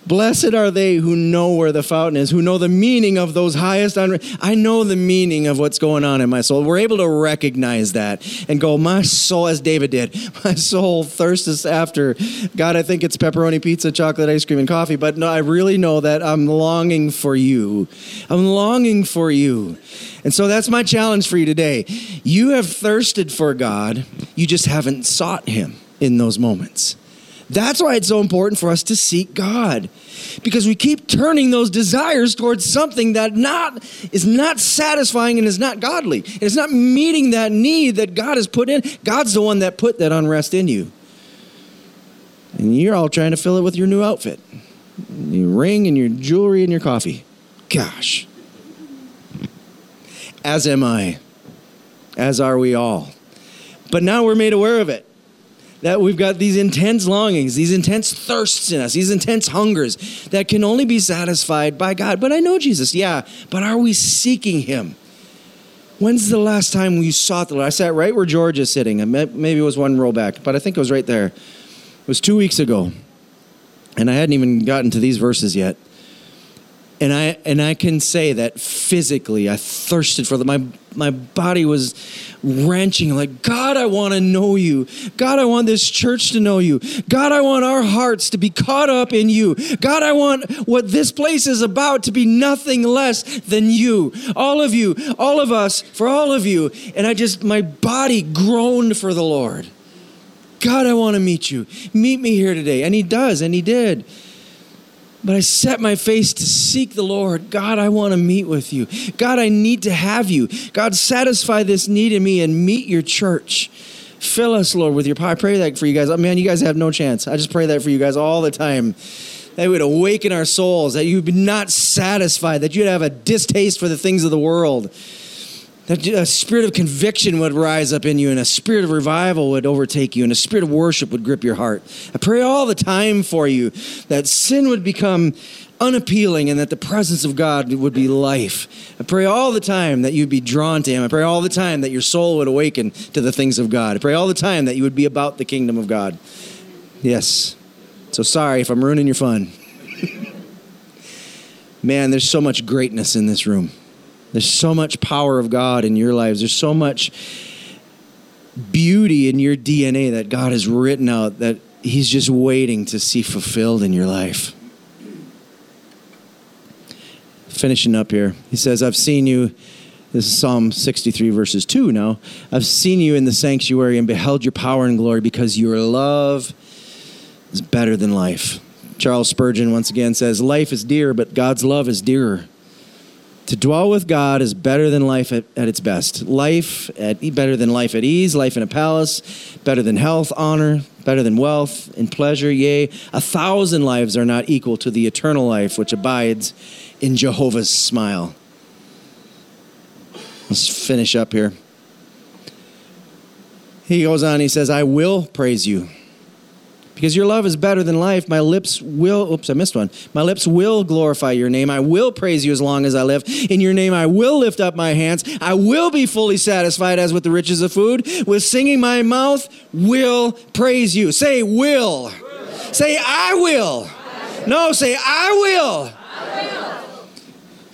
[0.09, 3.55] Blessed are they who know where the fountain is, who know the meaning of those
[3.55, 3.99] highest.
[3.99, 6.65] I know the meaning of what's going on in my soul.
[6.65, 11.67] We're able to recognize that and go, my soul, as David did, my soul thirsts
[11.67, 12.17] after.
[12.57, 15.77] God, I think it's pepperoni pizza, chocolate ice cream, and coffee, but no, I really
[15.77, 17.87] know that I'm longing for you.
[18.31, 19.77] I'm longing for you.
[20.25, 21.85] And so that's my challenge for you today.
[22.25, 26.97] You have thirsted for God, you just haven't sought Him in those moments.
[27.51, 29.89] That's why it's so important for us to seek God.
[30.43, 33.83] Because we keep turning those desires towards something that not
[34.13, 36.19] is not satisfying and is not godly.
[36.19, 38.83] And it's not meeting that need that God has put in.
[39.03, 40.93] God's the one that put that unrest in you.
[42.59, 44.41] And you're all trying to fill it with your new outfit.
[45.09, 47.25] Your ring and your jewelry and your coffee.
[47.71, 48.27] Gosh.
[50.45, 51.19] As am I.
[52.17, 53.09] As are we all.
[53.91, 55.08] But now we're made aware of it
[55.83, 60.49] that we've got these intense longings, these intense thirsts in us, these intense hungers that
[60.49, 62.21] can only be satisfied by God.
[62.21, 64.97] But I know Jesus, yeah, but are we seeking Him?
[65.99, 67.67] When's the last time we sought the Lord?
[67.67, 70.59] I sat right where George is sitting, maybe it was one row back, but I
[70.59, 71.27] think it was right there.
[71.27, 72.93] It was two weeks ago,
[73.97, 75.77] and I hadn't even gotten to these verses yet.
[77.01, 80.49] And I and I can say that physically, I thirsted for them.
[80.49, 80.65] My
[80.97, 81.95] my body was
[82.43, 84.87] wrenching, like, God, I want to know you.
[85.17, 86.81] God, I want this church to know you.
[87.09, 89.55] God, I want our hearts to be caught up in you.
[89.81, 94.13] God, I want what this place is about to be nothing less than you.
[94.35, 96.71] All of you, all of us, for all of you.
[96.97, 99.69] And I just, my body groaned for the Lord.
[100.61, 101.67] God, I want to meet you.
[101.95, 102.83] Meet me here today.
[102.83, 104.05] And he does, and he did.
[105.25, 107.51] But I set my face to seek the Lord.
[107.51, 108.87] God, I want to meet with you.
[109.17, 110.49] God, I need to have you.
[110.73, 113.69] God, satisfy this need in me and meet your church.
[114.21, 115.31] Fill us, Lord, with your power.
[115.31, 116.09] I pray that for you guys.
[116.09, 117.27] Oh, man, you guys have no chance.
[117.27, 118.95] I just pray that for you guys all the time.
[119.57, 123.81] That would awaken our souls, that you'd be not satisfied, that you'd have a distaste
[123.81, 124.89] for the things of the world
[125.89, 129.51] that a spirit of conviction would rise up in you and a spirit of revival
[129.51, 131.83] would overtake you and a spirit of worship would grip your heart.
[132.15, 133.71] I pray all the time for you
[134.09, 135.33] that sin would become
[135.81, 138.95] unappealing and that the presence of God would be life.
[139.01, 141.03] I pray all the time that you'd be drawn to Him.
[141.03, 143.97] I pray all the time that your soul would awaken to the things of God.
[143.97, 146.19] I pray all the time that you would be about the kingdom of God.
[147.01, 147.57] Yes.
[148.13, 149.53] So sorry if I'm ruining your fun.
[151.83, 153.71] Man, there's so much greatness in this room.
[154.33, 156.41] There's so much power of God in your lives.
[156.41, 157.11] There's so much
[158.73, 163.23] beauty in your DNA that God has written out that He's just waiting to see
[163.23, 164.55] fulfilled in your life.
[167.49, 169.55] Finishing up here, He says, I've seen you.
[170.13, 172.19] This is Psalm 63, verses 2 now.
[172.51, 176.55] I've seen you in the sanctuary and beheld your power and glory because your love
[177.53, 178.61] is better than life.
[178.97, 182.47] Charles Spurgeon once again says, Life is dear, but God's love is dearer.
[183.49, 186.21] To dwell with God is better than life at, at, its best.
[186.25, 190.83] Life at better than life at ease, life in a palace, better than health, honor,
[191.07, 192.53] better than wealth and pleasure.
[192.53, 196.53] Yea, a thousand lives are not equal to the eternal life which abides
[197.01, 198.35] in Jehovah's smile.
[200.51, 201.55] Let's finish up here.
[203.87, 205.89] He goes on, he says, I will praise you
[206.99, 208.29] because your love is better than life.
[208.29, 209.89] My lips will, oops, I missed one.
[210.15, 211.71] My lips will glorify your name.
[211.71, 213.23] I will praise you as long as I live.
[213.49, 215.23] In your name, I will lift up my hands.
[215.41, 218.05] I will be fully satisfied as with the riches of food.
[218.27, 221.13] With singing, my mouth will praise you.
[221.13, 222.03] Say, will.
[222.03, 222.11] will.
[222.73, 223.87] Say, I will.
[223.89, 224.49] I will.
[224.49, 225.93] No, say, I will.
[226.17, 226.81] I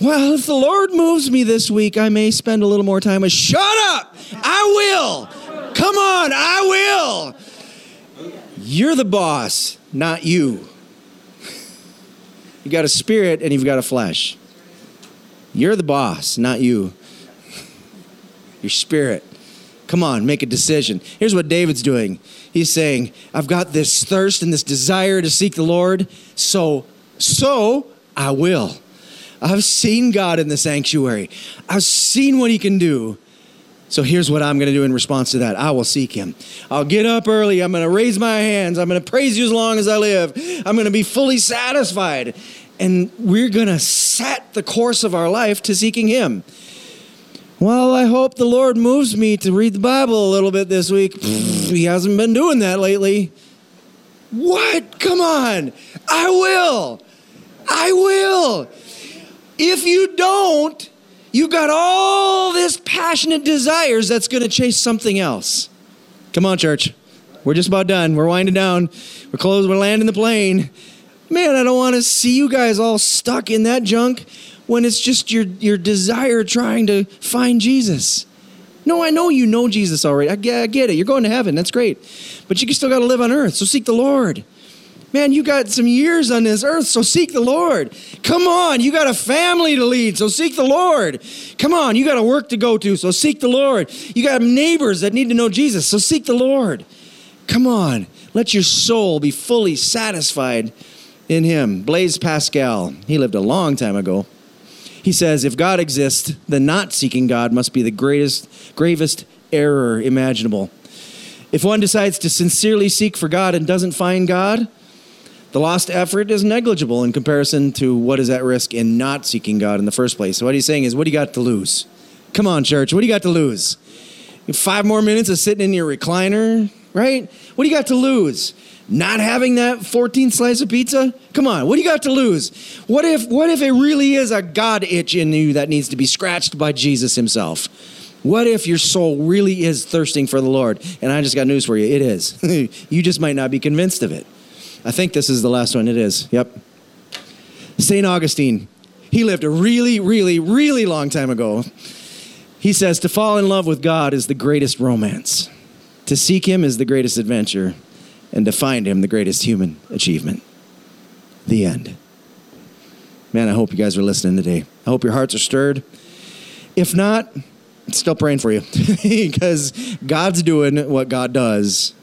[0.00, 0.06] will.
[0.06, 3.22] Well, if the Lord moves me this week, I may spend a little more time
[3.22, 3.58] with, shut
[3.94, 4.14] up.
[4.34, 5.72] I will.
[5.72, 7.43] Come on, I will.
[8.66, 10.66] You're the boss, not you.
[12.64, 14.38] You got a spirit and you've got a flesh.
[15.52, 16.94] You're the boss, not you.
[18.62, 19.22] Your spirit.
[19.86, 21.02] Come on, make a decision.
[21.18, 22.18] Here's what David's doing.
[22.54, 26.86] He's saying, I've got this thirst and this desire to seek the Lord, so
[27.18, 27.86] so
[28.16, 28.78] I will.
[29.42, 31.28] I've seen God in the sanctuary.
[31.68, 33.18] I've seen what he can do.
[33.88, 35.56] So here's what I'm going to do in response to that.
[35.56, 36.34] I will seek him.
[36.70, 37.60] I'll get up early.
[37.60, 38.78] I'm going to raise my hands.
[38.78, 40.32] I'm going to praise you as long as I live.
[40.66, 42.34] I'm going to be fully satisfied.
[42.80, 46.42] And we're going to set the course of our life to seeking him.
[47.60, 50.90] Well, I hope the Lord moves me to read the Bible a little bit this
[50.90, 51.14] week.
[51.22, 53.32] he hasn't been doing that lately.
[54.32, 54.98] What?
[54.98, 55.72] Come on.
[56.08, 57.00] I will.
[57.70, 58.68] I will.
[59.56, 60.90] If you don't,
[61.34, 65.68] you got all this passionate desires that's going to chase something else.
[66.32, 66.94] Come on, church.
[67.42, 68.14] We're just about done.
[68.14, 68.88] We're winding down.
[69.32, 69.68] We're closing.
[69.68, 70.70] We're landing the plane.
[71.28, 74.26] Man, I don't want to see you guys all stuck in that junk
[74.68, 78.26] when it's just your, your desire trying to find Jesus.
[78.86, 80.30] No, I know you know Jesus already.
[80.30, 80.94] I get, I get it.
[80.94, 81.56] You're going to heaven.
[81.56, 81.98] That's great.
[82.46, 83.54] But you still got to live on earth.
[83.54, 84.44] So seek the Lord.
[85.14, 87.96] Man, you got some years on this earth, so seek the Lord.
[88.24, 91.24] Come on, you got a family to lead, so seek the Lord.
[91.56, 93.92] Come on, you got a work to go to, so seek the Lord.
[94.16, 96.84] You got neighbors that need to know Jesus, so seek the Lord.
[97.46, 100.72] Come on, let your soul be fully satisfied
[101.28, 101.82] in Him.
[101.82, 104.26] Blaise Pascal, he lived a long time ago.
[105.00, 110.02] He says, If God exists, then not seeking God must be the greatest, gravest error
[110.02, 110.70] imaginable.
[111.52, 114.66] If one decides to sincerely seek for God and doesn't find God,
[115.54, 119.58] the lost effort is negligible in comparison to what is at risk in not seeking
[119.58, 120.38] God in the first place.
[120.38, 121.86] So, what he's saying is, what do you got to lose?
[122.32, 123.76] Come on, church, what do you got to lose?
[124.52, 127.32] Five more minutes of sitting in your recliner, right?
[127.54, 128.52] What do you got to lose?
[128.88, 131.14] Not having that 14 slice of pizza?
[131.34, 132.50] Come on, what do you got to lose?
[132.88, 135.96] What if what if it really is a God itch in you that needs to
[135.96, 137.68] be scratched by Jesus himself?
[138.24, 140.84] What if your soul really is thirsting for the Lord?
[141.00, 142.42] And I just got news for you, it is.
[142.90, 144.26] you just might not be convinced of it.
[144.84, 145.88] I think this is the last one.
[145.88, 146.28] It is.
[146.30, 146.58] Yep.
[147.78, 148.06] St.
[148.06, 148.68] Augustine.
[149.10, 151.64] He lived a really, really, really long time ago.
[152.58, 155.48] He says, To fall in love with God is the greatest romance,
[156.06, 157.74] to seek Him is the greatest adventure,
[158.32, 160.42] and to find Him the greatest human achievement.
[161.46, 161.96] The end.
[163.32, 164.64] Man, I hope you guys are listening today.
[164.86, 165.82] I hope your hearts are stirred.
[166.74, 167.32] If not,
[167.92, 168.62] still praying for you
[169.02, 169.72] because
[170.06, 171.94] God's doing what God does,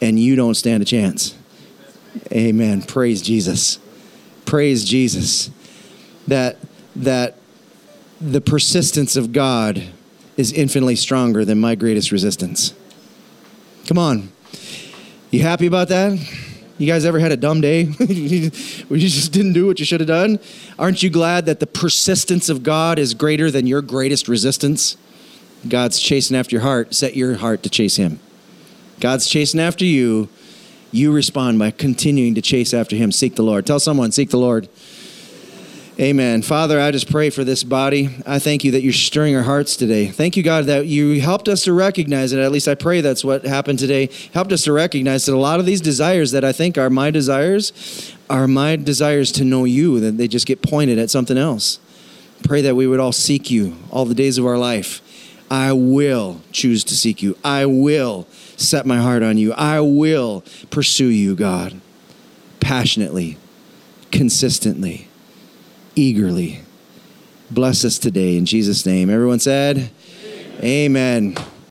[0.00, 1.34] and you don't stand a chance.
[2.30, 2.82] Amen.
[2.82, 3.78] Praise Jesus.
[4.44, 5.50] Praise Jesus.
[6.26, 6.58] That
[6.94, 7.36] that
[8.20, 9.82] the persistence of God
[10.36, 12.74] is infinitely stronger than my greatest resistance.
[13.86, 14.32] Come on.
[15.30, 16.18] You happy about that?
[16.78, 17.84] You guys ever had a dumb day
[18.88, 20.38] where you just didn't do what you should have done?
[20.78, 24.96] Aren't you glad that the persistence of God is greater than your greatest resistance?
[25.68, 26.94] God's chasing after your heart.
[26.94, 28.20] Set your heart to chase Him.
[29.00, 30.28] God's chasing after you
[30.92, 33.10] you respond by continuing to chase after him.
[33.10, 33.66] Seek the Lord.
[33.66, 34.68] Tell someone, seek the Lord.
[36.00, 36.40] Amen.
[36.40, 38.08] Father, I just pray for this body.
[38.26, 40.06] I thank you that you're stirring our hearts today.
[40.06, 42.40] Thank you, God, that you helped us to recognize it.
[42.40, 44.08] At least I pray that's what happened today.
[44.32, 47.10] Helped us to recognize that a lot of these desires that I think are my
[47.10, 51.78] desires are my desires to know you, that they just get pointed at something else.
[52.42, 55.02] Pray that we would all seek you all the days of our life.
[55.50, 57.36] I will choose to seek you.
[57.44, 58.26] I will
[58.62, 59.52] set my heart on you.
[59.52, 61.80] I will pursue you, God,
[62.60, 63.36] passionately,
[64.10, 65.08] consistently,
[65.94, 66.60] eagerly.
[67.50, 69.10] Bless us today in Jesus' name.
[69.10, 69.90] Everyone said,
[70.62, 71.36] Amen.
[71.36, 71.51] Amen.